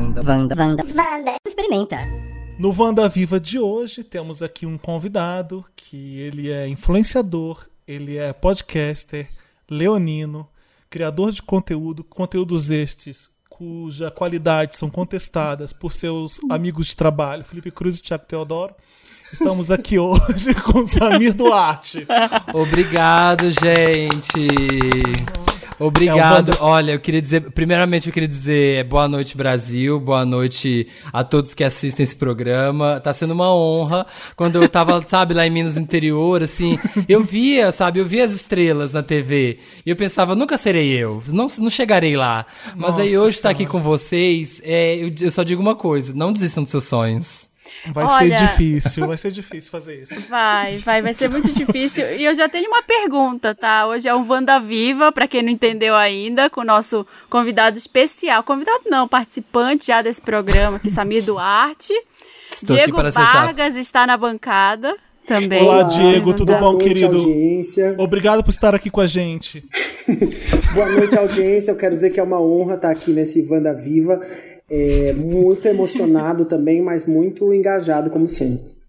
[0.00, 1.36] Wanda, Wanda, Wanda, Wanda.
[1.46, 1.98] Experimenta.
[2.58, 8.32] No Wanda Viva de hoje, temos aqui um convidado que ele é influenciador, ele é
[8.32, 9.28] podcaster,
[9.68, 10.48] leonino,
[10.88, 17.70] criador de conteúdo, conteúdos estes cuja qualidade são contestadas por seus amigos de trabalho, Felipe
[17.70, 18.74] Cruz e Tiago Teodoro.
[19.30, 22.06] Estamos aqui hoje com Samir Duarte.
[22.54, 24.48] Obrigado, gente.
[25.80, 26.52] Obrigado.
[26.52, 30.86] É um Olha, eu queria dizer, primeiramente eu queria dizer boa noite Brasil, boa noite
[31.10, 33.00] a todos que assistem esse programa.
[33.00, 34.06] Tá sendo uma honra.
[34.36, 38.32] Quando eu tava, sabe, lá em Minas Interior, assim, eu via, sabe, eu via as
[38.32, 42.44] estrelas na TV e eu pensava, nunca serei eu, não, não chegarei lá.
[42.76, 43.72] Mas Nossa aí hoje estar aqui Senhora.
[43.72, 47.49] com vocês, é, eu, eu só digo uma coisa, não desistam dos seus sonhos.
[47.92, 50.14] Vai Olha- ser difícil, vai ser difícil fazer isso.
[50.28, 52.04] Vai, vai, vai ser muito difícil.
[52.16, 53.86] E eu já tenho uma pergunta, tá?
[53.86, 58.42] Hoje é um Wanda Viva, pra quem não entendeu ainda, com o nosso convidado especial.
[58.42, 61.92] Convidado não, participante já desse programa, aqui, Samir Duarte.
[62.50, 63.10] Estou aqui Diego para.
[63.10, 64.94] Vargas está na bancada
[65.26, 65.62] também.
[65.62, 66.58] Olá, Diego, tudo Perguntar.
[66.60, 67.16] bom, Boa noite, querido?
[67.18, 67.94] audiência.
[67.98, 69.64] Obrigado por estar aqui com a gente.
[70.74, 71.70] Boa noite, audiência.
[71.70, 74.20] Eu quero dizer que é uma honra estar aqui nesse Wanda Viva.
[74.70, 78.79] É, muito emocionado também, mas muito engajado, como sempre.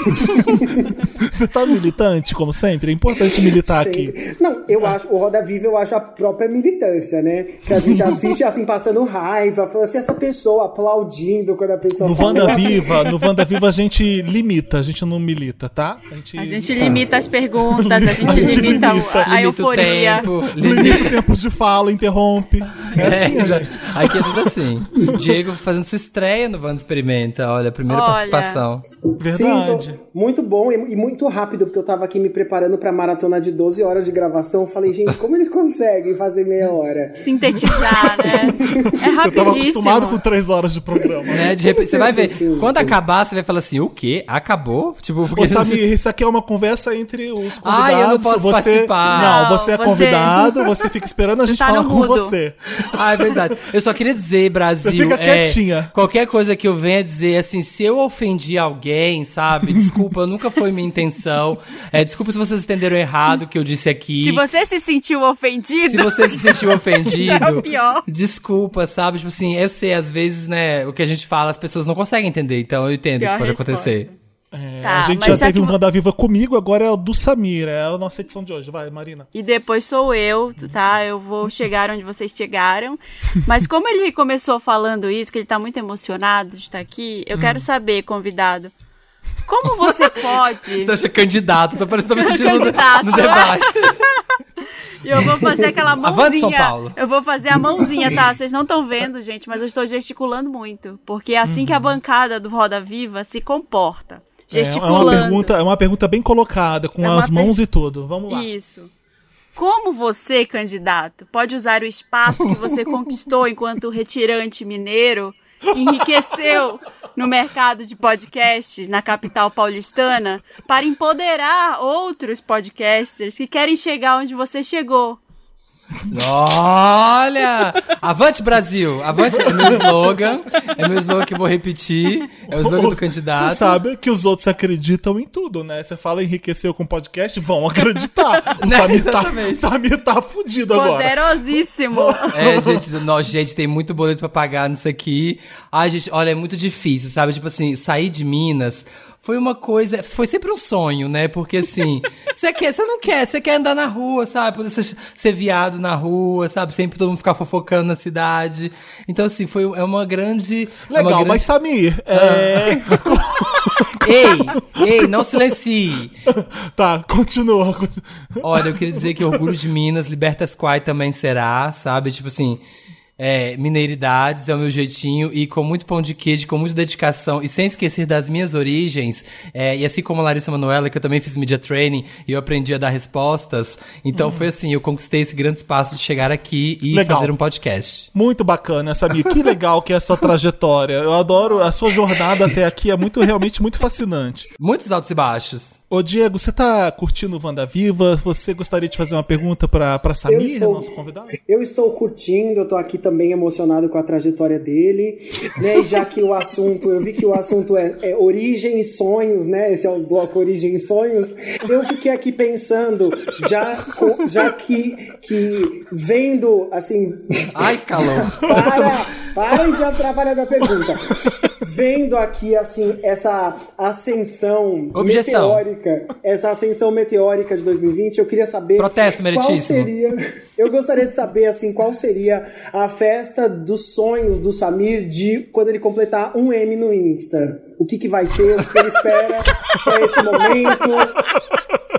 [1.32, 2.90] Você tá militante, como sempre?
[2.90, 4.06] É importante militar aqui.
[4.06, 4.36] Sempre.
[4.40, 7.44] Não, eu acho, o Roda Viva eu acho a própria militância, né?
[7.62, 12.08] Que a gente assiste assim, passando raiva, falando assim, essa pessoa aplaudindo quando a pessoa
[12.08, 12.28] No fala.
[12.28, 15.98] Wanda Eu acho- Viva, no Wanda Viva a gente limita, a gente não milita, tá?
[16.10, 19.18] A gente, A gente limita as perguntas, a gente, A gente limita, limita.
[19.18, 20.16] a, a Limita o euforia.
[20.16, 22.60] tempo, limita o tempo de fala, interrompe.
[22.96, 23.66] É, exato.
[23.94, 24.82] Aqui é tudo assim.
[25.18, 27.48] Diego fazendo sua estreia no Bando Experimenta.
[27.48, 28.12] Olha, primeira Olha.
[28.12, 28.82] participação.
[29.18, 29.84] Verdade.
[29.84, 33.40] Sim, muito bom e, e muito rápido, porque eu tava aqui me preparando pra maratona
[33.40, 34.62] de 12 horas de gravação.
[34.62, 37.12] Eu falei, gente, como eles conseguem fazer meia hora?
[37.14, 38.40] Sintetizar, né?
[39.00, 39.60] É Você tava rapidíssimo.
[39.80, 41.22] acostumado com três horas de programa.
[41.24, 41.54] Né?
[41.54, 42.28] De repente, você vai ver.
[42.28, 42.58] Sim, sim.
[42.58, 44.24] Quando acabar, você vai falar assim: o quê?
[44.26, 44.94] Acabou?
[45.00, 47.94] Tipo, porque Ô, Samir, isso aqui é uma conversa entre os convidados.
[47.94, 48.52] Ai, eu não posso você...
[48.62, 49.22] participar.
[49.50, 52.54] Não, você é você- convidado, você fica esperando a gente Tá falar com você.
[52.92, 53.56] Ah, é verdade.
[53.72, 54.92] Eu só queria dizer, Brasil.
[54.92, 55.90] Você fica é, quietinha.
[55.92, 59.72] qualquer coisa que eu venha dizer, assim, se eu ofendi alguém, sabe?
[59.80, 61.58] Desculpa, nunca foi minha intenção.
[61.92, 64.24] É, desculpa se vocês entenderam errado o que eu disse aqui.
[64.24, 68.02] Se você se sentiu ofendido, Se você se sentiu ofendido, Já é o pior.
[68.06, 69.18] desculpa, sabe?
[69.18, 71.94] Tipo assim, eu sei, às vezes, né, o que a gente fala, as pessoas não
[71.94, 73.72] conseguem entender, então eu entendo o Pior que pode resposta.
[73.72, 74.10] acontecer.
[74.52, 76.96] É, Tá, a gente já já teve que um Wanda Viva comigo, agora é o
[76.96, 77.68] do Samir.
[77.68, 78.68] É a nossa edição de hoje.
[78.68, 79.28] Vai, Marina.
[79.32, 81.04] E depois sou eu, tá?
[81.04, 82.98] Eu vou chegar onde vocês chegaram.
[83.46, 87.36] Mas como ele começou falando isso, que ele tá muito emocionado de estar aqui, eu
[87.36, 87.40] Hum.
[87.40, 88.72] quero saber, convidado,
[89.50, 90.84] como você pode.
[90.86, 93.04] Você acha candidato, tô parecendo me sentindo no, Candidato.
[93.06, 93.64] no debate.
[95.02, 96.58] E eu vou fazer aquela Avante, São mãozinha.
[96.58, 96.92] Paulo.
[96.94, 98.34] Eu vou fazer a mãozinha, tá?
[98.34, 101.00] Vocês não estão vendo, gente, mas eu estou gesticulando muito.
[101.06, 104.16] Porque é assim que a bancada do Roda Viva se comporta.
[104.16, 104.20] Uhum.
[104.52, 105.04] É, é Gesticulando.
[105.06, 108.06] uma pergunta, é uma pergunta bem colocada, com É as per- mãos e tudo.
[108.06, 108.44] Vamos lá.
[108.44, 108.90] Isso.
[109.54, 116.80] Como você, candidato, pode usar o espaço que você conquistou enquanto retirante mineiro, que enriqueceu
[117.16, 124.34] no mercado de podcasts na capital paulistana, para empoderar outros podcasters que querem chegar onde
[124.34, 125.18] você chegou?
[126.26, 127.74] Olha!
[128.00, 129.02] Avante Brasil!
[129.02, 130.40] Avante é meu slogan.
[130.76, 132.28] É meu slogan que eu vou repetir.
[132.48, 133.50] É o slogan do candidato.
[133.50, 135.82] Você sabe que os outros acreditam em tudo, né?
[135.82, 138.42] Você fala enriqueceu com podcast, vão acreditar.
[138.60, 139.58] O Né, Samir, tá, exatamente.
[139.58, 140.92] Samir tá fudido agora.
[140.92, 142.00] Poderosíssimo!
[142.34, 145.38] É, gente, nós, gente, tem muito boleto pra pagar nisso aqui.
[145.70, 147.32] Ai, gente, olha, é muito difícil, sabe?
[147.32, 148.84] Tipo assim, sair de Minas
[149.20, 150.02] foi uma coisa.
[150.02, 151.28] Foi sempre um sonho, né?
[151.28, 152.00] Porque assim,
[152.34, 154.56] você quer, você não quer, você quer andar na rua, sabe?
[154.56, 156.74] Poder ser, ser viado na rua, sabe?
[156.74, 158.72] Sempre todo mundo ficar fofocando na cidade.
[159.06, 160.68] Então, assim, foi é uma grande.
[160.88, 161.28] é uma Legal, grande...
[161.28, 162.80] mas Samir, é...
[164.08, 166.10] Ei, ei, não silencie.
[166.74, 167.78] tá, continua.
[168.42, 172.10] Olha, eu queria dizer que Orgulho de Minas, Libertas Quai também será, sabe?
[172.10, 172.58] Tipo assim,
[173.22, 177.42] é, mineiridades é o meu jeitinho e com muito pão de queijo, com muita dedicação
[177.42, 179.22] e sem esquecer das minhas origens.
[179.52, 182.38] é, e assim como a Larissa Manoela, que eu também fiz media training e eu
[182.38, 183.78] aprendi a dar respostas.
[184.02, 187.18] Então foi assim, eu conquistei esse grande espaço de chegar aqui e Legal.
[187.18, 188.10] fazer um podcast.
[188.14, 189.24] Muito bacana, Samir.
[189.24, 190.94] Que legal que é a sua trajetória.
[190.94, 194.48] Eu adoro a sua jornada até aqui, é muito realmente muito fascinante.
[194.58, 195.79] Muitos altos e baixos.
[195.92, 198.14] Ô Diego, você tá curtindo o Wanda Viva?
[198.22, 201.28] Você gostaria de fazer uma pergunta pra, pra Samir, estou- nosso convidado?
[201.48, 205.18] Eu estou curtindo, eu tô aqui também emocionado com a trajetória dele,
[205.60, 205.82] né?
[205.82, 209.72] Já que o assunto, eu vi que o assunto é, é origem e sonhos, né?
[209.72, 211.34] Esse é o bloco Origem e Sonhos.
[211.68, 213.10] Eu fiquei aqui pensando,
[213.48, 213.74] já,
[214.28, 217.18] já que, que vendo, assim,
[217.52, 218.30] Ai, calor.
[218.38, 221.49] para, parem de atrapalhar minha pergunta.
[221.72, 225.56] Vendo aqui, assim, essa ascensão Objeção.
[225.56, 230.14] meteórica, essa ascensão meteórica de 2020, eu queria saber Protesto qual seria...
[230.58, 235.70] Eu gostaria de saber, assim, qual seria a festa dos sonhos do Samir de quando
[235.70, 237.62] ele completar um M no Insta.
[237.78, 239.38] O que que vai ter, o que ele espera
[239.84, 240.90] pra esse momento.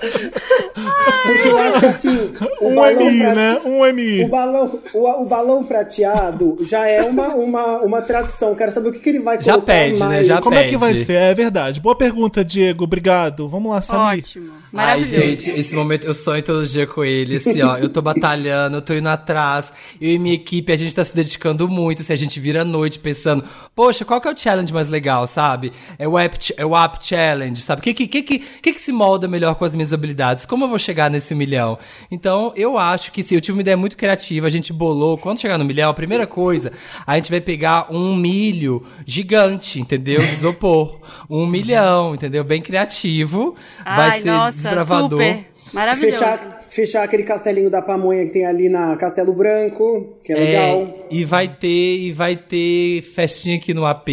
[0.73, 2.31] Porque eu acho que, assim,
[2.61, 3.61] Um MI, prate- né?
[3.65, 4.23] Um MI.
[4.25, 8.55] o balão, o, o balão prateado já é uma, uma, uma tradição.
[8.55, 10.05] Quero saber o que, que ele vai Já colocar pede, né?
[10.07, 10.27] mais.
[10.27, 11.05] Já Como é que vai Pede.
[11.05, 11.13] ser?
[11.13, 11.79] É verdade.
[11.79, 12.83] Boa pergunta, Diego.
[12.83, 13.47] Obrigado.
[13.47, 14.19] Vamos lá, Samir.
[14.19, 14.51] Ótimo.
[14.73, 17.77] Ai, gente, esse momento eu sonho todo dia com ele, assim, ó.
[17.77, 19.71] Eu tô batalhando, eu tô indo atrás.
[19.99, 22.01] Eu e minha equipe, a gente tá se dedicando muito.
[22.01, 23.43] Assim, a gente vira a noite pensando,
[23.75, 25.73] poxa, qual que é o challenge mais legal, sabe?
[25.99, 27.81] É o app, é o app challenge, sabe?
[27.81, 30.45] O que, que, que, que, que que se molda melhor com as minhas habilidades?
[30.45, 31.77] Como eu vou chegar nesse milhão?
[32.09, 35.17] Então, eu acho que sim, eu tive uma ideia muito criativa, a gente bolou.
[35.17, 36.71] Quando chegar no milhão, a primeira coisa,
[37.05, 40.21] a gente vai pegar um milho gigante, entendeu?
[40.21, 40.99] De isopor.
[41.29, 42.43] Um milhão, entendeu?
[42.43, 43.55] Bem criativo.
[43.83, 45.09] vai Ai, ser nossa, desbravador.
[45.21, 45.51] super.
[45.73, 46.17] Maravilhoso.
[46.17, 50.77] Fechar, fechar aquele castelinho da pamonha que tem ali na Castelo Branco, que é, legal.
[50.77, 51.67] É, e vai ter,
[51.99, 54.07] e vai ter festinha aqui no AP.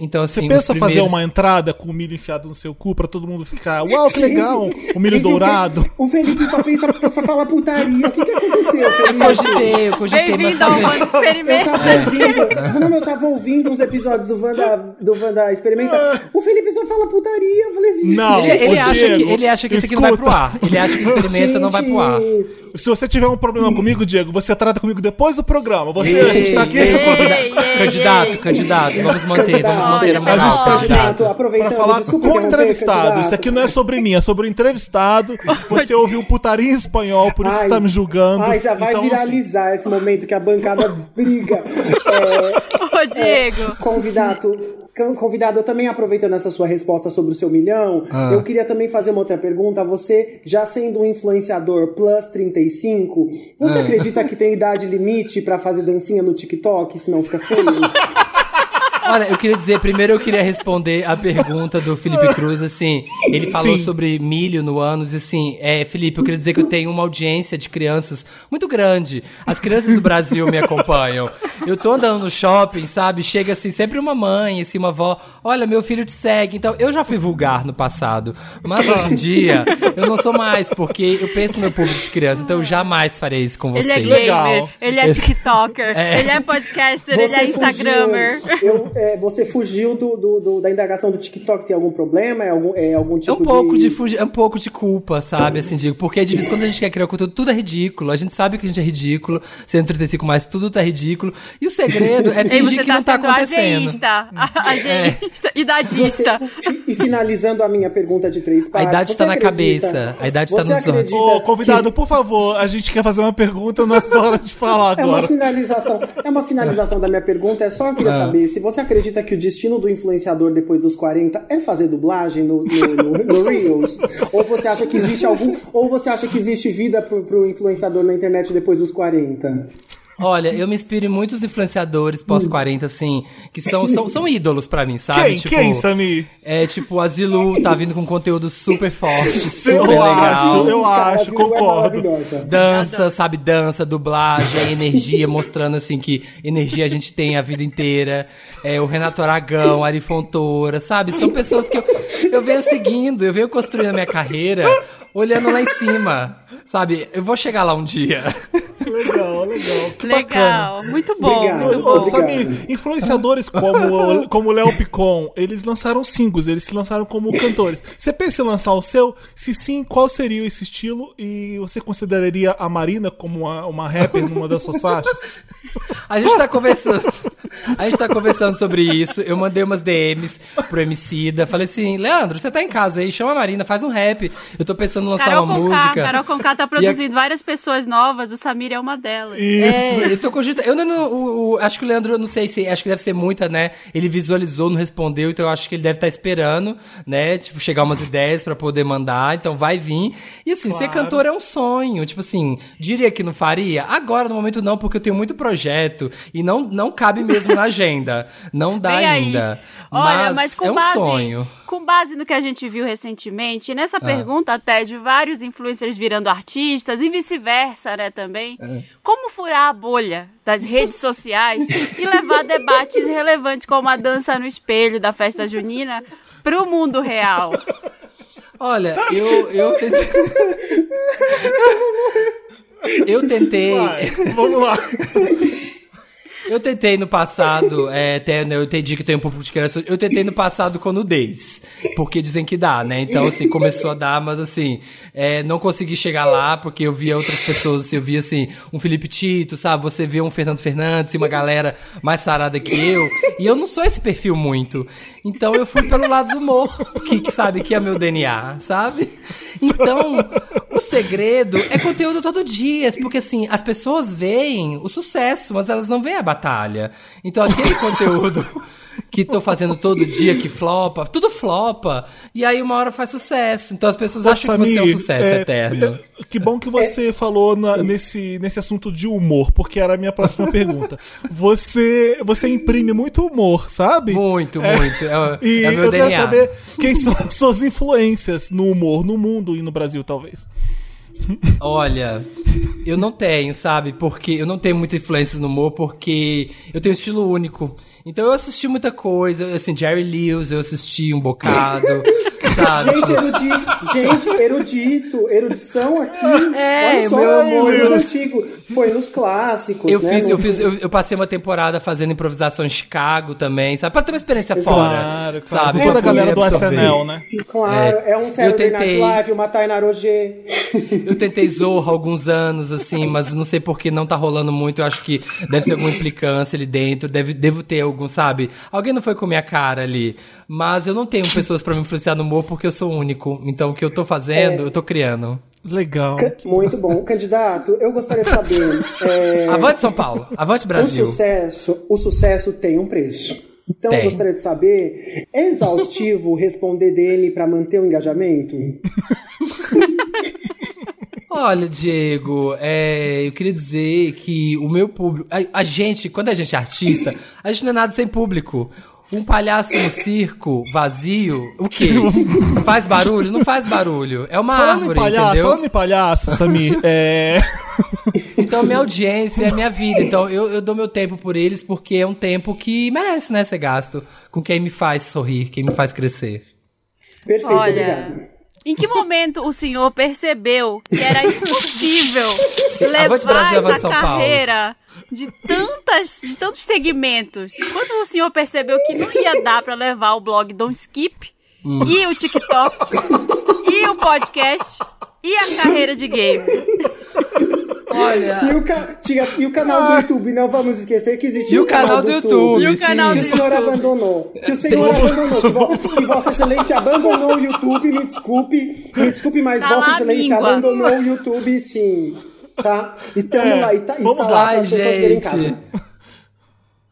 [0.00, 1.08] Então, assim, Você pensa os fazer primeiros...
[1.08, 4.18] uma entrada com o milho enfiado no seu cu pra todo mundo ficar, uau, que
[4.20, 5.88] Gente, legal, o milho gente, dourado.
[5.96, 8.08] O, Felipe só pensa, só fala putaria.
[8.08, 9.24] O que, que aconteceu, Eu Felipe?
[9.24, 10.70] cogitei, eu cogitei, Bem-vindo ao.
[10.70, 11.70] Wanda Eu Experimenta.
[11.70, 16.84] tava ouvindo, eu tava ouvindo uns episódios do Wanda, do Wanda Experimenta, o Felipe só
[16.86, 17.66] fala putaria.
[17.66, 18.44] Eu falei assim, Não.
[18.44, 20.58] Ele, ele acha Diego, que, ele acha que isso aqui não vai pro ar.
[20.60, 21.99] Ele acha que experimenta não vai pro ar.
[22.76, 25.92] Se você tiver um problema comigo, Diego, você trata comigo depois do programa.
[25.92, 28.36] Você, a gente tá aqui Ei, ei, Ei, ei, candidato, ei.
[28.36, 29.72] candidato, vamos manter, Candidato.
[29.74, 30.88] vamos manter a moral, a gente tá candidato.
[30.88, 33.20] Candidato, aproveitando, pra falar desculpa com o entrevistado.
[33.20, 35.36] Isso aqui não é sobre mim, é sobre o entrevistado.
[35.68, 38.44] Você ouviu putaria em espanhol, por isso Ai, você tá me julgando.
[38.44, 41.62] Ai, já vai Então, assim, viralizar esse momento que a bancada briga.
[42.10, 43.76] É, Ô, Diego.
[43.80, 44.56] convidado, con-
[45.14, 48.30] convidado, eu também aproveitando essa sua resposta sobre o seu milhão, Ah.
[48.32, 49.82] eu queria também fazer uma outra pergunta.
[49.84, 53.82] Você, já sendo um influenciador plus 35, você Ah.
[53.82, 57.64] acredita que tem idade limite pra fazer dancinha no TikTok, senão fica feio?
[59.12, 63.50] Olha, eu queria dizer, primeiro eu queria responder a pergunta do Felipe Cruz, assim, ele
[63.50, 63.84] falou Sim.
[63.84, 67.02] sobre milho no ânus, e assim, é, Felipe, eu queria dizer que eu tenho uma
[67.02, 69.22] audiência de crianças muito grande.
[69.46, 71.30] As crianças do Brasil me acompanham.
[71.66, 73.22] Eu tô andando no shopping, sabe?
[73.22, 76.56] Chega assim, sempre uma mãe, assim, uma avó, olha, meu filho te segue.
[76.56, 79.64] Então, eu já fui vulgar no passado, mas hoje em dia,
[79.96, 83.18] eu não sou mais, porque eu penso no meu público de criança, então eu jamais
[83.18, 83.96] farei isso com Ele vocês.
[83.96, 84.70] é gamer, Legal.
[84.80, 88.40] ele é TikToker, ele é podcaster, ele é Instagrammer.
[88.40, 92.44] Fugiu, eu- é, você fugiu do, do- do- da indagação do TikTok, tem algum problema?
[92.44, 95.20] É algum, é algum É tipo um pouco de, fugi- é um pouco de culpa,
[95.20, 95.58] sabe?
[95.60, 98.10] Assim, digo, porque é difícil quando a gente quer criar conteúdo, tudo é ridículo.
[98.10, 101.32] A gente sabe que a gente é ridículo, sendo 35 mais, tudo tá ridículo.
[101.60, 103.58] E o segredo é fingir você que não tá sendo acontecendo.
[103.76, 106.38] ageísta, a- ageísta, idadista.
[106.38, 108.88] Você- e finalizando a minha pergunta de três partes.
[108.88, 111.12] idade você tá na cabeça, a idade tá você nos olhos.
[111.12, 114.52] Ô, convidado, que por favor, a gente quer fazer uma pergunta, não é hora de
[114.52, 115.28] falar É uma agora.
[115.28, 116.00] finalização.
[116.24, 117.64] É uma finalização da minha pergunta.
[117.64, 117.94] É só eu Ah.
[117.94, 121.86] queria saber se você acredita que o destino do influenciador depois dos 40 é fazer
[121.86, 123.98] dublagem no, no, no- no Reels?
[124.32, 125.54] Ou você acha que existe algum.
[125.72, 129.68] Ou você acha que existe vida pro, pro influenciador na internet depois dos 40?
[130.20, 133.22] Olha, eu me inspiro em muitos influenciadores pós-40, assim,
[133.52, 135.22] que são, são, são ídolos pra mim, sabe?
[135.22, 135.34] Quem?
[135.36, 136.26] Tipo, Quem, Samir?
[136.42, 140.10] É tipo, o Azilu tá vindo com conteúdo super forte, super Eu legal.
[140.10, 142.02] acho, eu Cara, acho, a Zilu é concordo.
[142.46, 143.36] Dança, sabe?
[143.36, 148.26] Dança, dublagem, energia, mostrando assim que energia a gente tem a vida inteira.
[148.62, 151.12] É, o Renato Aragão, Ari Fontoura, sabe?
[151.12, 151.84] São pessoas que eu,
[152.32, 154.64] eu venho seguindo, eu venho construindo a minha carreira
[155.14, 156.39] olhando lá em cima.
[156.70, 157.08] Sabe?
[157.12, 158.22] Eu vou chegar lá um dia.
[158.86, 159.90] Legal, legal.
[159.98, 160.16] Que bacana.
[160.16, 161.64] Legal, muito bom, Obrigado.
[161.64, 161.90] muito bom.
[161.96, 162.20] Obrigado.
[162.20, 167.82] Sabe, influenciadores como como o Léo Picon, eles lançaram singles, eles se lançaram como cantores.
[167.98, 169.16] Você pensa em lançar o seu?
[169.34, 171.12] Se sim, qual seria esse estilo?
[171.18, 175.18] E você consideraria a Marina como uma, uma rapper numa das suas faixas?
[176.08, 177.12] A gente tá conversando.
[177.76, 179.20] A gente tá conversando sobre isso.
[179.20, 181.46] Eu mandei umas DMs pro Emicida.
[181.46, 184.30] Falei assim, Leandro, você tá em casa aí, chama a Marina, faz um rap.
[184.58, 186.02] Eu tô pensando em lançar Carol uma Conká, música.
[186.02, 189.38] Carol Conká tá produzindo várias pessoas novas, o Samir é uma delas.
[189.40, 190.68] É, eu tô cogitando.
[190.68, 192.66] Eu não, não- o- o- acho que o Leandro, não sei se.
[192.66, 193.70] Acho que deve ser muita, né?
[193.94, 196.76] Ele visualizou, não respondeu, então eu acho que ele deve estar esperando,
[197.06, 197.38] né?
[197.38, 199.34] Tipo, chegar umas ideias pra poder mandar.
[199.36, 200.14] Então vai vir.
[200.44, 200.92] E assim, ser Claro.
[200.92, 202.04] cantor é um sonho.
[202.06, 203.84] Tipo assim, diria que não faria?
[203.84, 207.62] Agora, no momento, não, porque eu tenho muito projeto e não, não cabe mesmo na
[207.62, 208.28] agenda.
[208.52, 209.24] Não dá Vem aí.
[209.24, 209.60] ainda.
[209.90, 211.48] Olha, mas, mas com é um base, sonho.
[211.66, 214.00] com base no que a gente viu recentemente, e nessa Ah.
[214.00, 218.58] pergunta até de vários influencers virando artistas e vice-versa, né, também.
[218.60, 218.82] É.
[219.02, 221.66] Como furar a bolha das redes sociais
[221.98, 226.02] e levar debates relevantes como a dança no espelho da festa junina
[226.42, 227.52] pro mundo real?
[228.58, 230.00] Olha, eu, eu tentei.
[233.06, 233.74] Eu tentei.
[233.74, 234.76] Vai, vamos lá.
[236.48, 239.82] Eu tentei no passado, é, até, né, eu entendi que tem um pouco de criança.
[239.86, 241.62] Eu tentei no passado com nudez.
[241.96, 243.02] Porque dizem que dá, né?
[243.02, 244.80] Então, assim, começou a dar, mas assim,
[245.14, 248.80] é, não consegui chegar lá, porque eu via outras pessoas, assim, eu via assim, um
[248.80, 249.82] Felipe Tito, sabe?
[249.82, 253.08] Você vê um Fernando Fernandes, uma galera mais sarada que eu.
[253.38, 254.86] E eu não sou esse perfil muito.
[255.24, 256.68] Então eu fui pelo lado do humor,
[257.04, 259.08] que, que sabe que é meu DNA, sabe?
[259.60, 260.16] Então,
[260.70, 265.88] o segredo é conteúdo todo dia, porque assim, as pessoas veem o sucesso, mas elas
[265.88, 266.90] não veem a batalha.
[267.22, 268.46] Então, aquele conteúdo
[269.10, 273.72] que tô fazendo todo dia, que flopa, tudo flopa, e aí uma hora faz sucesso.
[273.74, 275.98] Então as pessoas acham que você é um sucesso é, eterno.
[276.18, 279.96] é, que bom que você falou na- nesse, nesse assunto de humor, porque era a
[279.96, 280.98] minha próxima pergunta.
[281.30, 284.12] Você, você imprime muito humor, sabe?
[284.12, 285.04] Muito, muito.
[285.04, 286.08] É, E é meu eu DNA.
[286.08, 290.48] quero saber quem são suas influências no humor, no mundo e no Brasil, talvez.
[291.60, 292.24] Olha,
[292.84, 293.92] eu não tenho, sabe?
[293.92, 297.74] Porque eu não tenho muita influência no humor, porque eu tenho um estilo único.
[298.04, 301.86] Então eu assisti muita coisa, assim, Jerry Lewis, eu assisti um bocado,
[302.54, 302.94] sabe?
[302.94, 306.18] Gente, erudito, gente, erudito, erudição aqui.
[306.56, 309.90] É, Olha só, meu amor, foi nos eu- antigos, foi nos clássicos.
[309.90, 310.08] Eu né?
[310.14, 313.92] fiz, eu fiz, eu, eu passei uma temporada fazendo improvisação em Chicago também, sabe?
[313.92, 314.64] Pra ter uma experiência Exato.
[314.76, 315.64] fora, Claro, claro.
[315.66, 315.82] sabe?
[315.82, 316.44] Toda a galera do.
[316.44, 317.22] SNL, né?
[317.48, 318.98] Claro, é, um Eu Saturday Night tentei.
[319.00, 320.44] Live, uma Tainá Roger.
[321.06, 324.52] Eu tentei Zorra há alguns anos, assim, mas não sei por que não tá rolando
[324.52, 324.80] muito.
[324.82, 328.50] Eu acho que deve ser alguma implicância ali dentro, deve, devo ter algum, sabe?
[328.70, 330.16] Alguém não foi com minha cara ali.
[330.52, 333.40] Mas eu não tenho pessoas pra me influenciar no humor porque eu sou único.
[333.44, 335.38] Então o que eu tô fazendo, eu tô criando.
[335.64, 336.16] Legal.
[336.44, 337.02] Muito bom.
[337.04, 338.80] Candidato, eu gostaria de saber.
[339.02, 341.06] é, Avante São Paulo, avante o Brasil.
[341.06, 343.50] sucesso, o sucesso tem um preço.
[343.70, 344.08] Então, eu Tem.
[344.08, 348.56] gostaria de saber, é exaustivo responder DM para manter o engajamento?
[351.30, 355.28] Olha, Diego, é, eu queria dizer que o meu público.
[355.30, 358.68] A, a gente, quando a gente é artista, a gente não é nada sem público.
[359.12, 361.88] Um palhaço no circo, vazio, o quê?
[362.64, 363.32] Faz barulho?
[363.32, 364.28] Não faz barulho.
[364.30, 365.44] É uma Falando em árvore, palhaço, entendeu?
[365.44, 367.40] falando em palhaço, Samir, é...
[368.38, 370.00] Então, minha audiência é minha vida.
[370.00, 373.42] Então, eu, eu dou meu tempo por eles porque é um tempo que merece, né,
[373.42, 376.44] ser gasto com quem me faz sorrir, quem me faz crescer.
[377.24, 378.28] Perfeito, Olha, obrigado.
[378.64, 382.28] em que momento o senhor percebeu que era impossível
[382.80, 384.76] levar Avante Brasil, essa carreira
[385.10, 387.52] de tantas, de tantos segmentos?
[387.72, 391.30] Quando o senhor percebeu que não ia dar pra levar o blog Don't Skip
[391.64, 391.84] Hum.
[391.86, 392.74] e o TikTok
[393.70, 394.78] e o podcast
[395.22, 396.42] e a carreira de game?
[397.92, 398.40] Olha.
[398.44, 398.88] E o, ca-
[399.36, 402.62] e o canal do YouTube, não vamos esquecer que existia E o canal do YouTube,
[402.62, 403.68] E o canal Que do o senhor YouTube.
[403.68, 404.32] abandonou.
[404.44, 405.40] Que o senhor abandonou.
[405.42, 407.90] Que, vo- que Vossa Excelência abandonou o YouTube.
[407.90, 408.92] Me desculpe.
[408.96, 410.48] Me desculpe, mas Tá Vossa Excelência míngua.
[410.50, 412.16] abandonou o YouTube, sim.
[412.62, 412.96] Tá?
[413.16, 413.74] E tamo É, lá.
[413.74, 415.56] E tá, vamos lá, lá gente.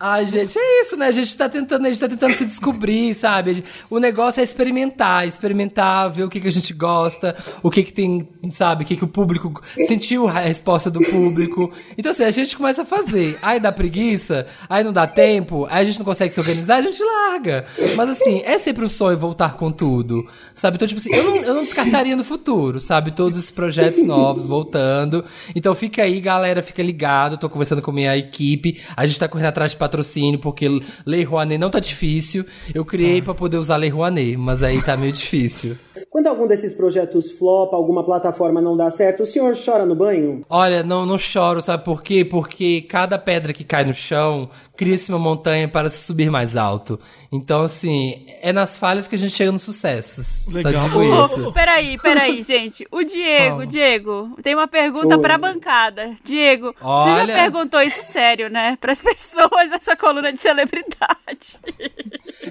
[0.01, 1.07] Ai, gente, é isso, né?
[1.07, 3.51] A gente tá tentando, a gente tá tentando se descobrir, sabe?
[3.51, 3.55] A
[3.91, 7.93] O negócio é experimentar, experimentar, ver o que, que a gente gosta, o que que
[7.93, 8.85] tem, sabe?
[8.85, 11.73] O que que o público sentiu a resposta do público.
[11.97, 13.41] Então, assim, a gente começa a fazer.
[13.43, 16.83] Aí dá preguiça, aí não dá tempo, aí a gente não consegue se organizar, a
[16.83, 17.67] gente larga.
[17.97, 20.25] Mas, assim, é sempre um sonho voltar com tudo,
[20.55, 20.77] sabe?
[20.77, 23.11] Então, tipo assim, eu não, eu não descartaria no futuro, sabe?
[23.11, 25.25] Todos esses projetos novos voltando.
[25.57, 27.37] Então, fica aí, galera, fica ligado.
[27.37, 28.81] Tô conversando com minha equipe.
[28.97, 30.69] A gente tá correndo atrás de patrocínio, porque
[31.07, 32.45] Lei Rouanet não tá difícil.
[32.75, 35.77] Eu criei pra poder usar Lei Rouanet, mas aí tá meio difícil.
[36.11, 40.43] Quando algum desses projetos flopa, alguma plataforma não dá certo, o senhor chora no banho?
[40.49, 42.25] Olha, não, não choro, sabe por quê?
[42.25, 46.99] Porque cada pedra que cai no chão cria-se uma montanha para se subir mais alto.
[47.33, 50.47] Então, assim, é nas falhas que a gente chega nos sucessos.
[50.47, 50.73] Legal.
[50.79, 51.53] Só digo isso.
[51.53, 52.87] peraí, peraí, gente.
[52.93, 53.67] O Diego, Fala.
[53.67, 55.21] Diego, tem uma pergunta Oi.
[55.21, 56.13] pra bancada.
[56.25, 57.35] Diego, você já Olha.
[57.35, 58.79] perguntou isso sério, né?
[58.81, 61.59] Pras pessoas dessa coluna de celebridade.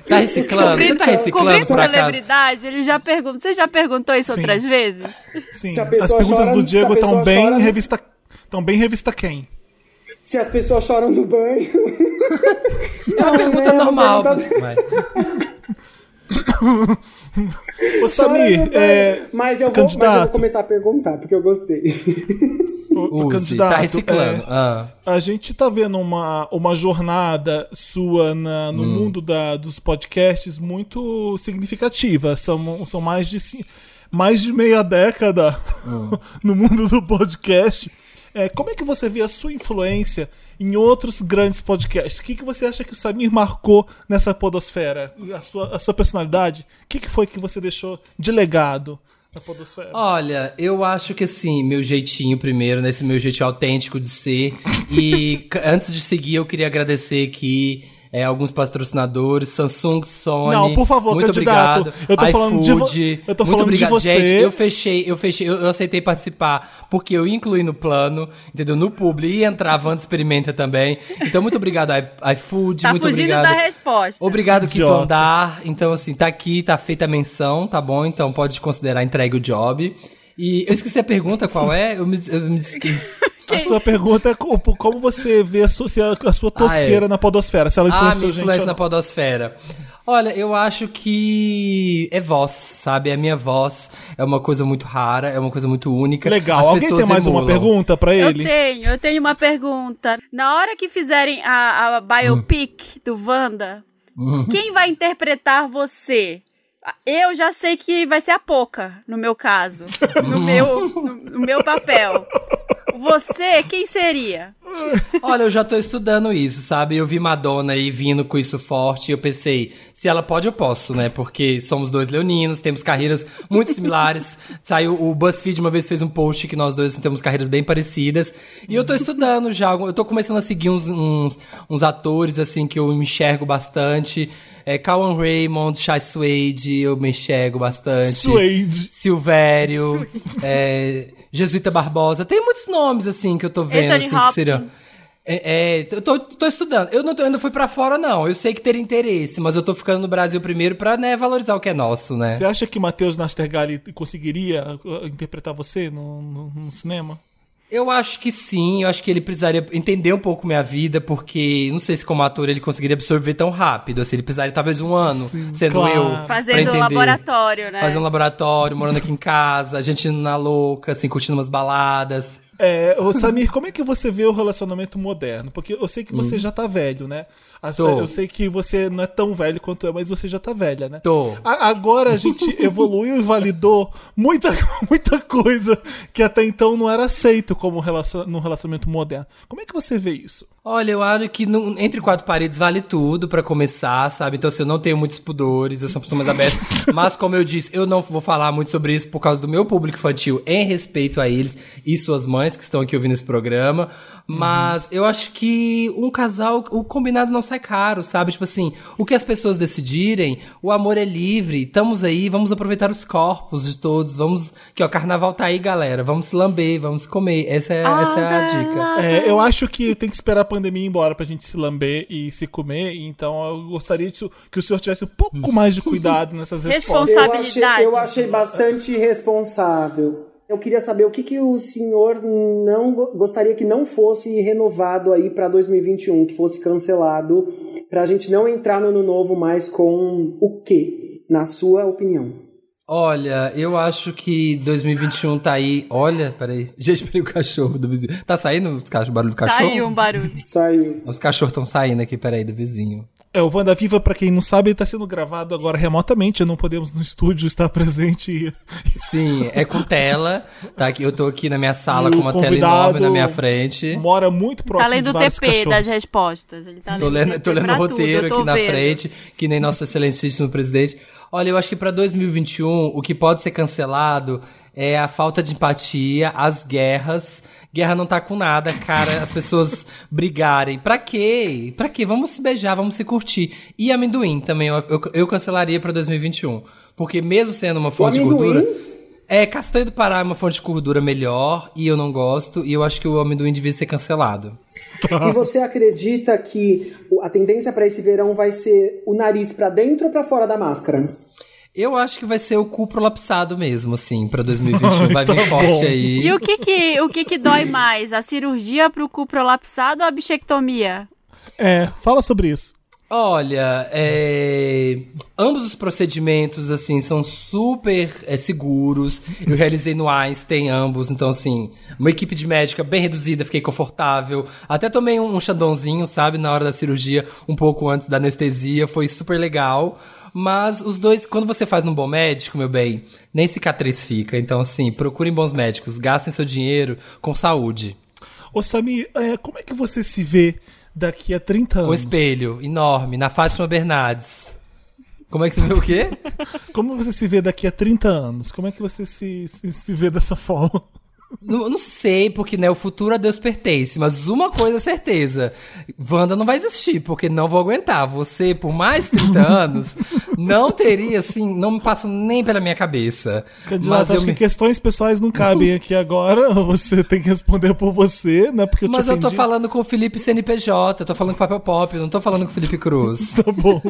[0.09, 0.83] Tá reciclando?
[0.83, 1.93] Você tá reciclando Cobrindo por acaso?
[1.95, 3.39] celebridade, ele já pergunta.
[3.39, 4.39] Você já perguntou isso Sim.
[4.41, 5.07] outras vezes?
[5.51, 5.79] Sim.
[5.79, 7.99] A As perguntas chora- do a Diego estão bem chora- revista.
[8.43, 9.47] Estão bem revista quem?
[10.27, 11.69] Se as pessoas choram no banho.
[13.17, 14.23] É uma pergunta é uma normal.
[14.23, 14.77] pergunta- mas-
[18.03, 21.81] Ô, Samir, é, mas, eu vou, mas eu vou começar a perguntar, porque eu gostei.
[22.91, 23.71] o, o Use, candidato.
[23.71, 24.41] tá reciclando.
[24.41, 24.87] é, Ah.
[25.05, 31.37] A gente tá vendo uma, uma jornada sua na- no mundo da, dos podcasts muito
[31.37, 32.35] significativa.
[32.35, 33.37] São, são mais, de,
[34.11, 35.57] mais de meia década
[36.43, 37.89] no mundo do podcast.
[38.37, 40.29] É, como é que você vê a sua influência
[40.59, 42.19] em outros grandes podcasts?
[42.19, 45.11] O que, que você acha que o Samir marcou nessa podosfera?
[45.33, 46.61] A sua, a sua personalidade?
[46.83, 48.99] O que, que foi que você deixou de legado
[49.35, 49.89] na podosfera?
[49.91, 54.53] Olha, eu acho que assim, meu jeitinho primeiro, nesse meu jeitinho autêntico de ser.
[54.91, 60.55] E antes de seguir, eu queria agradecer aqui é, alguns patrocinadores, Samsung, Sony.
[60.55, 62.05] Não, por favor, muito candidato, obrigado.
[62.09, 64.19] eu tô falando de vo- iFood, eu tô muito falando de obrigado, você.
[64.27, 64.33] gente.
[64.43, 68.75] Eu fechei, eu fechei, eu, eu aceitei participar porque eu incluí no plano, entendeu?
[68.75, 70.97] No publi e entrava antes experimenta também.
[71.21, 71.91] Então muito obrigado
[72.33, 73.43] iFood, Tá muito fugindo obrigado.
[73.43, 74.23] da resposta.
[74.25, 74.87] Obrigado, Quinto.
[74.87, 75.61] Andar.
[75.65, 78.05] Então, assim, tá aqui, tá feita a menção, tá bom?
[78.05, 79.95] Então pode considerar entregue o job.
[80.37, 81.97] E eu esqueci a pergunta, qual é?
[81.97, 83.15] Eu me, eu me esqueci.
[83.49, 85.87] A sua pergunta é co- como você vê a sua,
[86.25, 87.07] a, sua tosqueira Ah, é.
[87.07, 89.55] na podosfera, se ela Ah, influenciou minha gente influência ou na podosfera.
[90.05, 93.09] Olha, eu acho que é voz, sabe?
[93.09, 96.29] A minha voz é uma coisa muito rara, é uma coisa muito única.
[96.29, 96.59] Legal.
[96.59, 97.47] As Alguém pessoas tem mais uma emulam.
[97.47, 98.43] pergunta pra Eu ele?
[98.43, 100.17] tenho, eu tenho uma pergunta.
[100.29, 103.81] Na hora que fizerem a, a biopic do Wanda,
[104.51, 106.41] quem vai interpretar você?
[107.05, 109.85] Eu já sei que vai ser a Poca, no meu caso.
[110.23, 112.27] No meu, no, no meu papel.
[112.95, 114.55] Você, quem seria?
[115.21, 116.95] Olha, eu já tô estudando isso, sabe?
[116.95, 120.51] Eu vi Madonna aí vindo com isso forte e eu pensei, se ela pode, eu
[120.51, 121.09] posso, né?
[121.09, 124.37] Porque somos dois leoninos, temos carreiras muito similares.
[124.61, 128.33] Saiu o BuzzFeed uma vez fez um post que nós dois temos carreiras bem parecidas.
[128.67, 131.39] E eu tô estudando já, eu tô começando a seguir uns, uns,
[131.69, 134.29] uns atores, assim, que eu me enxergo bastante.
[134.65, 138.15] É, Cowan Raymond, Chai Suede, eu me enxergo bastante.
[138.15, 138.87] Suede.
[138.91, 140.05] Silvério,
[140.43, 142.25] é, Jesuíta Barbosa.
[142.25, 144.67] Tem muitos nomes, assim, que eu tô vendo, Anthony assim, que seriam.
[145.29, 146.87] É, é, eu tô, tô estudando.
[146.93, 148.25] Eu não tô, eu não fui pra fora, não.
[148.27, 151.53] Eu sei que teria interesse, mas eu tô ficando no Brasil primeiro pra, né, valorizar
[151.53, 152.37] o que é nosso, né?
[152.37, 157.19] Você acha que Matheus Nastergalli conseguiria uh, interpretar você no, no- no cinema?
[157.69, 161.69] Eu acho que sim, eu acho que ele precisaria entender um pouco minha vida, porque
[161.71, 164.95] não sei se como ator ele conseguiria absorver tão rápido, assim, ele precisaria talvez um
[164.95, 165.93] ano sendo claro.
[165.93, 166.27] eu.
[166.27, 166.77] Fazendo entender.
[166.77, 167.81] laboratório, né?
[167.81, 171.49] Fazendo um laboratório, morando aqui em casa, a gente indo na louca, assim, curtindo umas
[171.49, 172.39] baladas.
[172.59, 175.51] É, ô Samir, como é que você vê o relacionamento moderno?
[175.51, 177.25] Porque eu sei que você já tá velho, né?
[177.77, 177.99] Tô.
[178.01, 180.87] Eu sei que você não é tão velho quanto eu, mas você já tá velha,
[180.89, 180.99] né?
[180.99, 181.33] Tô.
[181.43, 184.49] A- agora a gente evoluiu e validou muita,
[184.89, 185.79] muita coisa
[186.13, 189.25] que até então não era aceito como relacion, no relacionamento moderno.
[189.47, 190.47] Como é que você vê isso?
[190.69, 194.35] Olha, eu acho que no- entre quatro paredes vale tudo pra começar, sabe?
[194.35, 196.57] Então, assim, eu não tenho muitos pudores, eu sou uma pessoa mais aberta.
[196.93, 199.63] Mas, como eu disse, eu não vou falar muito sobre isso por causa do meu
[199.63, 203.87] público infantil, em respeito a eles e suas mães que estão aqui ouvindo esse programa.
[204.29, 208.33] Mas eu acho que um casal, o combinado não sai caro, sabe?
[208.33, 212.91] Tipo assim, o que as pessoas decidirem, o amor é livre, estamos aí, vamos aproveitar
[212.91, 214.51] os corpos de todos, vamos.
[214.75, 216.03] Que ó, carnaval tá aí, galera.
[216.03, 217.45] Vamos se lamber, vamos comer.
[217.47, 219.01] Essa é, essa é a dica.
[219.01, 222.05] É, eu acho que tem que esperar a pandemia ir embora pra gente se lamber
[222.09, 222.93] e se comer.
[222.95, 227.15] Então eu gostaria de- que o senhor tivesse um pouco mais de cuidado nessas respostas.
[227.15, 230.27] Eu achei, eu achei bastante responsável.
[230.49, 235.11] Eu queria saber o que, que o senhor não go- gostaria que não fosse renovado
[235.11, 237.53] aí para 2021, que fosse cancelado,
[237.89, 242.46] pra gente não entrar no ano novo mais com o quê, na sua opinião?
[242.89, 245.85] Olha, eu acho que 2021 tá aí.
[245.89, 246.71] Olha, peraí.
[246.79, 248.17] Gente, peraí o cachorro do vizinho.
[248.25, 249.69] Tá saindo os cachorros, barulho do cachorro?
[249.69, 250.31] Saiu um barulho.
[250.45, 251.01] Saiu.
[251.05, 253.05] Os cachorros estão saindo aqui, peraí, do vizinho.
[253.33, 256.43] É, o Wanda Viva, pra quem não sabe, ele tá sendo gravado agora remotamente.
[256.43, 258.51] Não podemos no estúdio estar presente.
[259.11, 260.45] Sim, é com tela.
[260.75, 263.29] Tá aqui, eu tô aqui na minha sala E com uma tela enorme na minha
[263.29, 263.95] frente.
[263.97, 265.69] Mora muito Tá próximo lendo de o vários TP cachorros.
[265.69, 266.67] das respostas.
[266.67, 268.65] Ele tá Tô lendo, lendo, tô lendo o tudo, roteiro tô aqui na vendo.
[268.67, 270.97] frente, que nem nosso excelentíssimo presidente.
[271.31, 274.41] Olha, eu acho que pra 2021 o que pode ser cancelado
[274.75, 277.43] é a falta de empatia, as guerras.
[277.77, 279.21] Guerra não tá com nada, cara.
[279.21, 280.79] As pessoas brigarem.
[280.79, 281.71] Pra quê?
[281.77, 282.07] Pra quê?
[282.07, 283.51] Vamos se beijar, vamos se curtir.
[283.77, 286.63] E amendoim também, eu, eu, eu cancelaria pra 2021.
[286.95, 288.67] Porque mesmo sendo uma fonte de gordura.
[289.29, 292.65] É, castanha do Pará é uma fonte de gordura melhor e eu não gosto.
[292.65, 294.57] E eu acho que o amendoim devia ser cancelado.
[295.29, 300.07] E você acredita que a tendência para esse verão vai ser o nariz para dentro
[300.07, 301.15] ou para fora da máscara?
[301.77, 305.13] Eu acho que vai ser o cu prolapsado mesmo, assim, pra 2021.
[305.13, 306.25] Vai vir forte aí.
[306.25, 308.13] E o que que, o que que dói mais?
[308.13, 311.07] A cirurgia pro cu prolapsado ou a bichectomia?
[311.57, 312.75] É, fala sobre isso.
[313.09, 314.99] Olha, é,
[315.37, 319.21] ambos os procedimentos, assim, são super é, seguros.
[319.47, 324.45] Eu realizei no Einstein ambos, então, assim, uma equipe de médica bem reduzida, fiquei confortável.
[324.67, 328.89] Até tomei um, um xandãozinho, sabe, na hora da cirurgia, um pouco antes da anestesia,
[328.89, 329.97] foi super legal.
[330.39, 334.37] Mas os dois, quando você faz num bom médico, meu bem, nem cicatriz fica.
[334.37, 337.97] Então, assim, procurem bons médicos, gastem seu dinheiro com saúde.
[338.53, 340.59] Ô, Samir, é, como é que você se vê
[340.93, 342.01] daqui a 30 Com anos?
[342.01, 344.55] espelho enorme, na Fátima Bernardes.
[345.27, 346.09] Como é que você vê o quê?
[346.71, 348.51] Como você se vê daqui a 30 anos?
[348.51, 350.83] Como é que você se, se, se vê dessa forma?
[351.41, 355.51] Não, não sei, porque né, o futuro a Deus pertence, mas uma coisa é certeza:
[356.09, 358.07] Wanda não vai existir, porque não vou aguentar.
[358.07, 359.95] Você, por mais 30 anos,
[360.37, 363.43] não teria, assim, não me passa nem pela minha cabeça.
[363.65, 366.53] Candidato, Mas eu, acho me- que questões pessoais não cabem aqui agora.
[366.65, 368.65] Você tem que responder por você, né?
[368.65, 371.43] Porque eu te mas eu tô falando com o Felipe CNPJ, eu tô falando com
[371.43, 373.35] o Papel Pop, não tô falando com o Felipe Cruz.
[373.43, 373.81] Tá bom.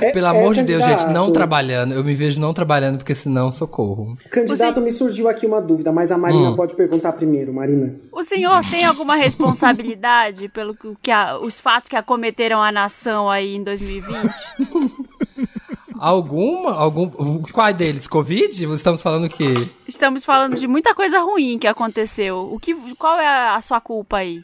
[0.00, 1.94] É- Pelo é, amor de Deus, gente, não trabalhando.
[1.94, 4.14] Eu me vejo não trabalhando, porque senão, socorro.
[4.30, 7.94] Candidato, me surgiu aqui uma dúvida, mas a Marina pode perguntar primeiro, Marina.
[8.12, 13.28] O senhor tem alguma responsabilidade pelo que que a- os fatos que acometeram a nação
[13.30, 14.30] aí em 2020?
[15.98, 16.72] Alguma?
[16.74, 17.42] Algum.
[17.52, 18.06] Qual deles?
[18.06, 18.64] Covid?
[18.72, 19.68] Estamos falando o quê?
[19.86, 22.38] Estamos falando de muita coisa ruim que aconteceu.
[22.50, 24.42] O que, qual é a, a sua culpa aí?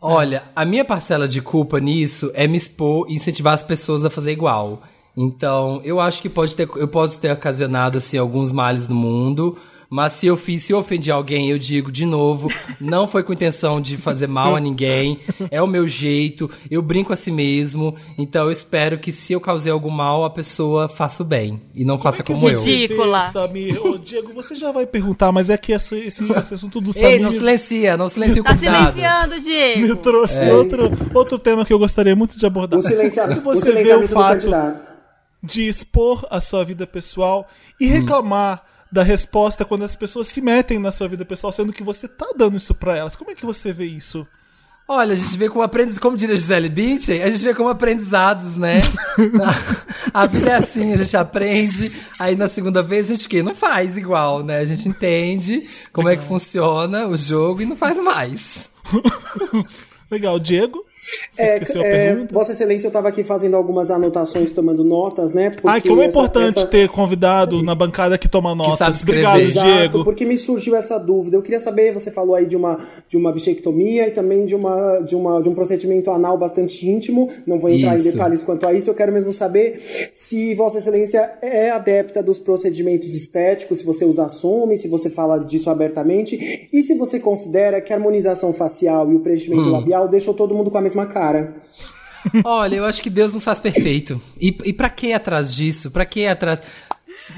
[0.00, 4.10] Olha, a minha parcela de culpa nisso é me expor e incentivar as pessoas a
[4.10, 4.82] fazer igual.
[5.16, 9.56] Então, eu acho que pode ter, eu posso ter ocasionado assim alguns males no mundo,
[9.94, 13.32] mas se eu fiz, se eu ofendi alguém, eu digo de novo, não foi com
[13.32, 15.20] intenção de fazer mal a ninguém,
[15.52, 19.40] é o meu jeito, eu brinco a si mesmo, então eu espero que se eu
[19.40, 22.60] causei algum mal, a pessoa faça o bem e não faça como eu.
[22.60, 23.30] você- Ridícula.
[23.30, 23.80] Samir?
[23.86, 27.10] Ô, Diego, você já vai perguntar, mas é que esse, esse, esse assunto do Samir
[27.10, 28.90] Ei, não silencia, não silencia o Tá convidado.
[28.90, 29.96] silenciando, me Diego.
[29.98, 32.80] trouxe outro, outro tema que eu gostaria muito de abordar.
[32.80, 33.28] O, silencia...
[33.28, 34.80] Quando o você vê o silenciamento do fato candidato.
[35.40, 37.46] de expor a sua vida pessoal
[37.80, 41.82] e reclamar da resposta quando as pessoas se metem na sua vida pessoal, sendo que
[41.82, 43.16] você tá dando isso pra elas.
[43.16, 44.24] Como é que você vê isso?
[44.86, 48.54] Olha, a gente vê como aprendiz, como diria Gisele Bündchen, a gente vê como aprendizados,
[48.54, 48.82] né?
[50.14, 53.42] a vida é assim, a gente aprende, aí na segunda vez a gente o quê?
[53.42, 54.58] Não faz igual, né?
[54.58, 55.58] A gente entende
[55.92, 58.70] como é que funciona o jogo e não faz mais.
[60.08, 60.83] Legal, Diego?
[61.32, 62.34] Você É, esqueceu a é, pergunta?
[62.34, 65.50] Vossa Excelência, eu estava aqui fazendo algumas anotações, tomando notas, né?
[65.50, 68.96] Porque Ai, como é essa- importante essa- ter convidado na bancada que toma notas.
[68.96, 69.26] escrever.
[69.26, 70.04] Obrigado, Exato, Diego.
[70.04, 71.36] porque me surgiu essa dúvida.
[71.36, 75.00] Eu queria saber, você falou aí de uma, de uma bichectomia e também de, uma,
[75.00, 77.30] de, uma, de um procedimento anal bastante íntimo.
[77.46, 78.08] Não vou entrar Isso.
[78.08, 78.90] em detalhes quanto a isso.
[78.90, 84.18] Eu quero mesmo saber se Vossa Excelência é adepta dos procedimentos estéticos, se você os
[84.18, 89.16] assume, se você fala disso abertamente, e se você considera que a harmonização facial e
[89.16, 89.72] o preenchimento Hum.
[89.72, 91.54] labial deixou todo mundo com a mesma cara.
[92.44, 94.20] Olha, eu acho que Deus nos faz perfeito.
[94.40, 95.90] E, e pra que atrás disso?
[95.90, 96.62] Pra que atrás?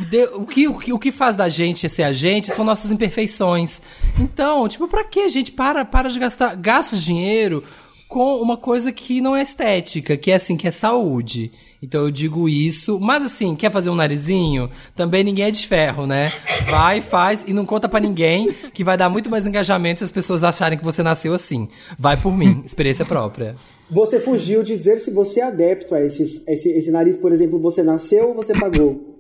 [0.08, 2.90] De- o, que, o, que, o que faz da gente ser a gente são nossas
[2.92, 3.80] imperfeições.
[4.18, 7.62] Então, tipo, pra que a gente para, para de gastar, gasta dinheiro
[8.08, 11.50] com uma coisa que não é estética, que é assim, que é saúde.
[11.82, 14.70] Então eu digo isso, mas assim, quer fazer um narizinho?
[14.94, 16.32] Também ninguém é de ferro, né?
[16.68, 20.10] Vai, faz e não conta pra ninguém, que vai dar muito mais engajamento se as
[20.10, 21.68] pessoas acharem que você nasceu assim.
[21.98, 23.56] Vai por mim, experiência própria.
[23.90, 27.60] Você fugiu de dizer se você é adepto a esses, esse, esse nariz, por exemplo,
[27.60, 29.16] você nasceu ou você pagou?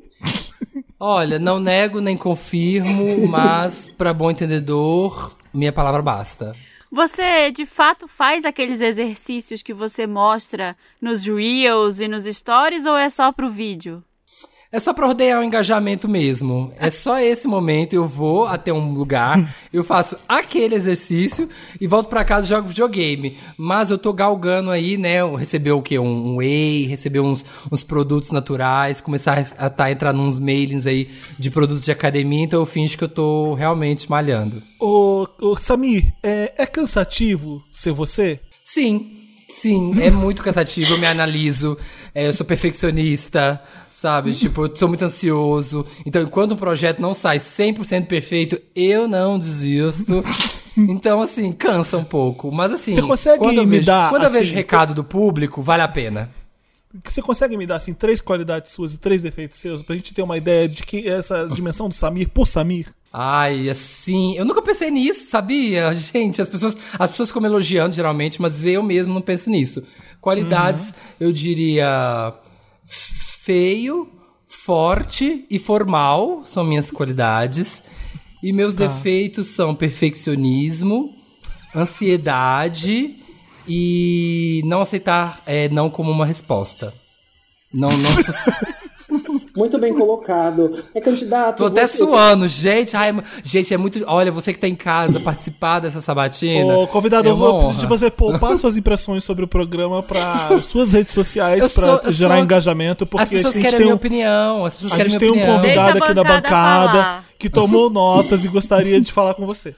[0.98, 6.54] Olha, não nego nem confirmo, mas para bom entendedor, minha palavra basta.
[6.96, 12.96] Você de fato faz aqueles exercícios que você mostra nos Reels e nos Stories ou
[12.96, 14.02] é só pro vídeo?
[14.76, 16.70] É só pra rodear o engajamento mesmo.
[16.78, 21.48] É só esse momento, eu vou até um lugar, eu faço aquele exercício
[21.80, 23.38] e volto pra casa e jogo videogame.
[23.56, 25.24] Mas eu tô galgando aí, né?
[25.34, 25.98] Receber o quê?
[25.98, 31.08] Um, um whey, receber uns, uns produtos naturais, começar a tá, entrar nos mailings aí
[31.38, 34.62] de produtos de academia, então eu finjo que eu tô realmente malhando.
[34.78, 38.40] Ô, ô, Samir, é, é cansativo ser você?
[38.62, 41.76] Sim, sim, é muito cansativo, eu me analiso,
[42.14, 44.32] é, eu sou perfeccionista, sabe?
[44.34, 45.84] Tipo, eu sou muito ansioso.
[46.04, 50.24] Então, enquanto um projeto não sai 100% perfeito, eu não desisto.
[50.78, 52.52] Então, assim, cansa um pouco.
[52.52, 55.02] Mas, assim, Você consegue quando eu me vejo, dar, quando eu assim, vejo recado do
[55.02, 56.30] público, vale a pena.
[57.04, 60.22] Você consegue me dar assim três qualidades suas e três defeitos seus pra gente ter
[60.22, 62.94] uma ideia de que essa dimensão do Samir por Samir?
[63.12, 65.92] Ai, assim, eu nunca pensei nisso, sabia?
[65.94, 69.82] Gente, as pessoas, as pessoas ficam me elogiando geralmente, mas eu mesmo não penso nisso.
[70.20, 72.34] Qualidades, eu diria
[72.86, 74.08] feio,
[74.46, 77.82] forte e formal são minhas qualidades.
[78.42, 81.14] E meus defeitos são perfeccionismo,
[81.74, 83.16] ansiedade
[83.66, 86.92] e não aceitar é, não como uma resposta.
[87.72, 88.10] Não, não.
[89.56, 90.84] Muito bem colocado.
[90.94, 91.58] É candidato.
[91.58, 92.96] Tô até você- suando, gente.
[92.96, 94.04] Ai, gente, é muito.
[94.06, 96.76] Olha, você que tá em casa participar dessa sabatina.
[96.76, 100.60] Ô, convidado, é eu vou pedir de você poupar suas impressões sobre o programa para
[100.62, 103.62] suas redes sociais, Eu para sou- eu gerar sou- engajamento, porque As pessoas a gente
[103.64, 104.64] querem tem minha um, opinião.
[104.64, 105.60] As pessoas a querem gente minha tem um opinião.
[105.62, 107.24] convidado Deixa a aqui da bancada bancada falar.
[107.38, 109.74] que tomou notas e gostaria de falar com você.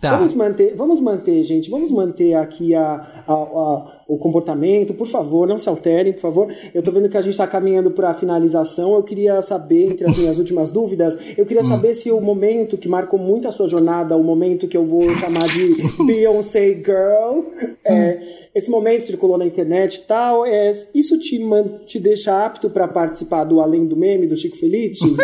[0.00, 0.16] Tá.
[0.16, 5.46] Vamos manter, vamos manter, gente, vamos manter aqui a, a- a- o comportamento, por favor,
[5.46, 6.48] não se alterem, por favor.
[6.74, 8.94] Eu tô vendo que a gente está caminhando para a finalização.
[8.94, 12.88] Eu queeria saber, entre as minhas últimas dúvidas, eu queria saber se o momento que
[12.88, 17.42] marcou muito a sua jornada, o momento que eu vou chamar de Beyoncé Girl,
[17.84, 21.38] é, esse momento circulou na internet e tal, é, isso te,
[21.84, 25.04] te deixa apto para participar do Além do Meme, do Chico Felice?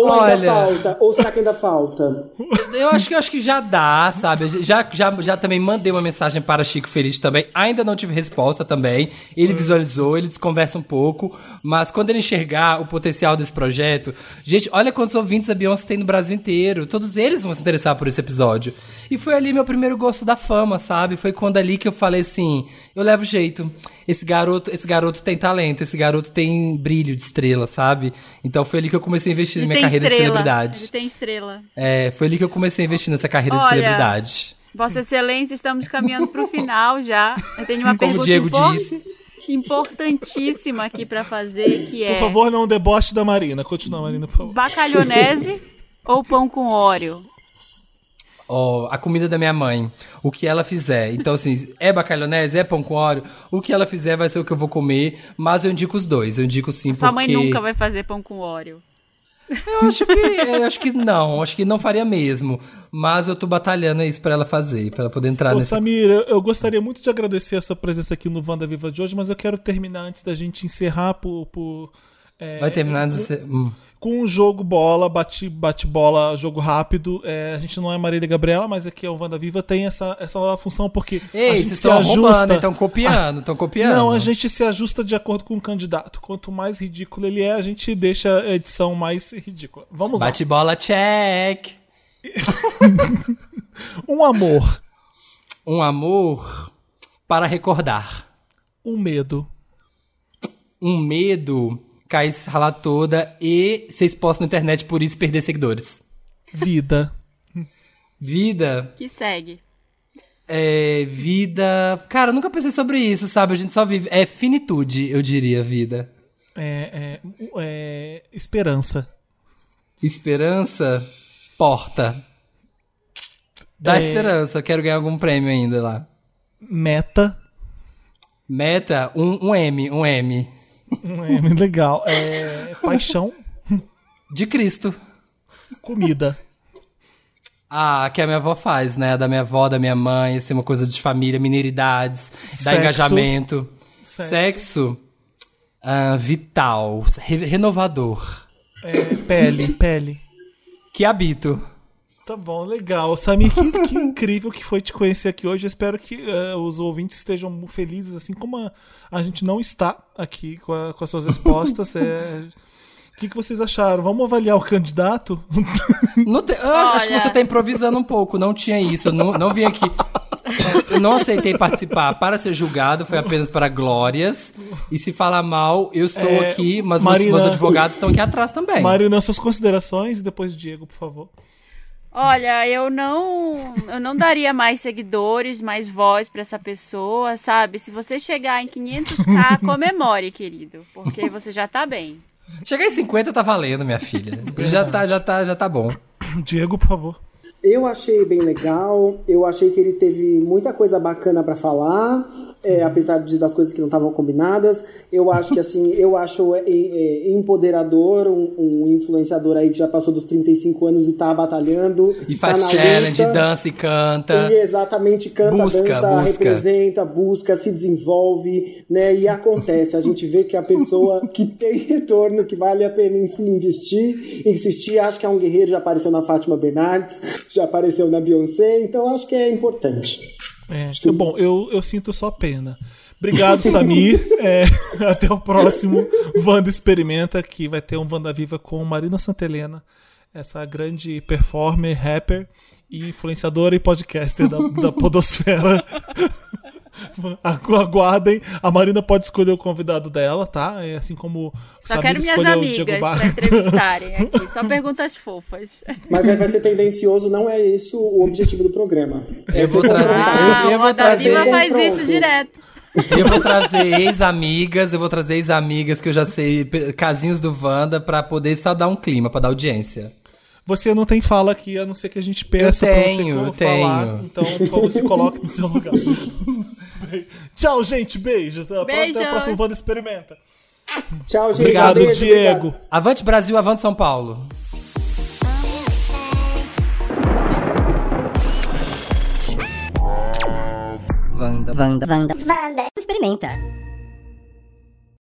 [0.00, 0.52] Ou ainda Olha.
[0.52, 0.96] falta?
[1.00, 2.26] Ou será que ainda falta?
[2.72, 4.48] Eu acho que eu acho que já dá, sabe?
[4.62, 7.46] Já, já, já também mandei uma mensagem para Chico Feliz também.
[7.54, 9.10] Ainda não tive resposta também.
[9.36, 11.36] Ele visualizou, ele desconversa um pouco.
[11.62, 14.14] Mas quando ele enxergar o potencial desse projeto.
[14.44, 16.86] Gente, olha quantos ouvintes a Beyoncé tem no Brasil inteiro.
[16.86, 18.72] Todos eles vão se interessar por esse episódio.
[19.10, 21.16] E foi ali meu primeiro gosto da fama, sabe?
[21.16, 23.70] Foi quando ali que eu falei assim: eu levo jeito.
[24.06, 28.12] Esse garoto, esse garoto tem talento, esse garoto tem brilho de estrela, sabe?
[28.42, 30.22] Então foi ali que eu comecei a investir Ele na minha carreira de estrela.
[30.24, 30.78] celebridade.
[30.80, 31.62] Ele tem estrela.
[31.76, 34.56] É, foi ali que eu comecei a investir nessa carreira de Olha, celebridade.
[34.74, 37.36] Vossa Excelência, estamos caminhando para o final já.
[37.58, 39.02] Eu tenho uma Como o pergunta Diego impor- disse.
[39.48, 43.64] importantíssima aqui para fazer, que é Por favor, não deboche da Marina.
[43.64, 44.52] Continua, Marina, por favor.
[44.52, 45.60] bacalhonese
[46.04, 47.24] ou pão com óleo?
[48.52, 49.90] Ó, a comida da minha mãe,
[50.24, 51.12] o que ela fizer.
[51.14, 54.44] Então, assim, é bacalhonese, é pão com óleo, o que ela fizer vai ser o
[54.44, 56.36] que eu vou comer, mas eu indico os dois.
[56.36, 57.26] Eu indico sim, Sua porque...
[57.32, 58.82] mãe nunca vai fazer pão com óleo.
[59.50, 62.60] Eu acho que, eu acho que não, acho que não faria mesmo.
[62.90, 65.76] Mas eu tô batalhando isso pra ela fazer, pra ela poder entrar Ô, nessa...
[65.76, 69.02] Samir, eu- eu gostaria muito de agradecer a sua presença aqui no Wanda Viva de
[69.02, 71.46] hoje, mas eu quero terminar antes da gente encerrar por.
[71.46, 71.92] por,
[72.38, 73.44] é, Vai terminar de ser...
[74.00, 77.20] com um jogo bola, bate, bate bola, jogo rápido.
[77.22, 80.16] É, a gente não é Marília Gabriela, mas aqui é o Wanda Viva, tem essa,
[80.18, 83.94] essa função porque a Ei, gente vocês se estão roubando, estão copiando, estão copiando.
[83.94, 86.18] Não, a gente se ajusta de acordo com o candidato.
[86.18, 89.86] Quanto mais ridículo ele é, a gente deixa a edição mais ridícula.
[89.90, 91.76] Vamos Bate bola, check.
[92.24, 92.80] lá.
[94.08, 94.82] Um amor,
[95.66, 96.72] Um amor
[97.28, 98.26] para recordar.
[98.84, 99.46] um medo,
[100.80, 101.78] um medo
[102.10, 106.02] cair se ralar toda e ser exposto na internet por isso perder seguidores.
[106.52, 107.10] vida,
[108.20, 109.58] Vida, Que segue.
[110.46, 111.06] é.
[111.08, 112.04] Vida.
[112.10, 113.54] Cara, eu nunca pensei sobre isso, sabe?
[113.54, 114.08] A gente só vive.
[114.12, 116.12] É finitude, eu diria, vida.
[116.54, 119.08] é, é, é, esperança,
[120.02, 121.06] Esperança,
[121.56, 122.22] porta.
[123.78, 124.02] Dá É.
[124.02, 126.06] esperança, quero ganhar algum prêmio ainda lá.
[126.60, 127.38] meta,
[128.48, 130.48] Meta, um, um M, um M.
[131.04, 132.02] M, legal.
[132.06, 133.32] É, paixão,
[134.32, 134.94] De Cristo.
[135.82, 136.36] comida,
[137.72, 139.16] Ah, que a minha avó faz, né?
[139.16, 143.68] Da minha avó, da minha mãe, assim, uma coisa de família, mineiridades, dá engajamento.
[144.02, 144.28] Sexo.
[144.28, 144.98] Sexo,
[145.80, 148.44] ah, vital, re- renovador.
[148.82, 150.20] é, pele, pele.
[150.92, 151.64] Que habito.
[152.30, 153.16] Tá bom, legal.
[153.16, 155.64] Samir, que, que incrível que foi te conhecer aqui hoje.
[155.66, 158.70] Eu espero que eh, os ouvintes estejam felizes, assim como a,
[159.10, 161.96] a gente não está aqui com, a- com as suas respostas.
[161.96, 162.44] É,
[163.14, 164.02] O que, que vocês acharam?
[164.04, 165.42] Vamos avaliar o candidato?
[166.16, 168.38] Não te- ah, Acho que você tá improvisando um pouco.
[168.38, 169.08] Não tinha isso.
[169.08, 169.84] Eu não, não vim aqui.
[170.88, 174.52] Eu não aceitei participar para ser julgado, foi apenas para glórias.
[174.90, 178.20] E se falar mal, eu estou É, aqui, mas Marina- meus, meus advogados estão aqui
[178.20, 178.80] atrás também.
[178.82, 181.28] Marina, suas considerações e depois Diego, por favor.
[182.12, 187.78] Olha, eu não, eu não daria mais seguidores, mais voz pra essa pessoa, sabe?
[187.78, 192.20] Se você chegar em 500k, comemore, querido, porque você já tá bem.
[192.64, 194.42] Chegar em 50 tá valendo, minha filha.
[194.58, 195.92] Já tá, já tá, já tá bom.
[196.44, 197.20] Diego, por favor.
[197.62, 202.26] Eu achei bem legal, eu achei que ele teve muita coisa bacana pra falar,
[202.62, 204.84] é, apesar de, das coisas que não estavam combinadas.
[205.12, 209.88] Eu acho que assim, eu acho é, é, empoderador um, um influenciador aí que já
[209.88, 212.14] passou dos 35 anos e tá batalhando.
[212.28, 213.34] E tá faz challenge, luta.
[213.34, 214.34] dança e canta.
[214.50, 216.32] E exatamente canta, Busca, dança, busca.
[216.32, 219.14] representa, busca, se desenvolve, né?
[219.14, 219.96] E acontece.
[219.96, 223.42] A gente vê que a pessoa que tem retorno, que vale a pena em se
[223.42, 228.20] investir, insistir, acho que é um guerreiro, já apareceu na Fátima Bernardes, já apareceu na
[228.20, 230.39] Beyoncé, então acho que é importante.
[230.70, 232.78] É, que bom, eu, eu sinto só pena.
[233.18, 234.20] Obrigado, Samir.
[234.40, 234.64] É,
[235.04, 236.08] até o próximo
[236.42, 239.84] Wanda Experimenta, que vai ter um Wanda Viva com Marina Santelena,
[240.32, 242.48] essa grande performer, rapper
[242.88, 245.84] e influenciadora e podcaster da, da Podosfera.
[247.42, 248.40] Agu- Aguardem.
[248.62, 250.84] A Marina pode escolher o convidado dela, tá?
[250.84, 254.48] É assim como Só Samir quero minhas amigas pra entrevistarem aqui.
[254.48, 255.84] Só perguntas fofas.
[256.10, 259.24] Mas aí vai ser tendencioso, não é isso o objetivo do programa.
[259.52, 260.64] É Eu vou ser trazer- confrontado.
[260.66, 262.60] eu- eu vou a trazer- faz isso direto.
[263.16, 266.64] Eu vou trazer ex-amigas, eu vou trazer ex-amigas que eu já sei,
[266.96, 270.12] casinhos do Wanda, pra poder só dar um clima, pra dar audiência.
[270.70, 273.40] Você não tem fala aqui, a não ser que a gente peça Eu pra tenho,
[273.40, 274.04] você eu falar.
[274.06, 274.24] tenho.
[274.24, 275.92] Então, favor, se coloque no seu lugar.
[277.56, 278.18] Tchau, gente.
[278.20, 278.62] Beijo.
[278.62, 280.38] Até, a próxima- até o próximo Wanda Experimenta.
[281.26, 281.60] Tchau, gente.
[281.62, 282.68] Obrigado, Beijo, Diego.
[282.68, 282.80] obrigado.
[282.88, 284.46] Avante Brasil, avante São Paulo.
[291.36, 291.72] Wanda.
[291.72, 292.06] Wanda.
[292.06, 292.34] Wanda.
[292.46, 292.84] Wanda.
[292.96, 293.48] Experimenta.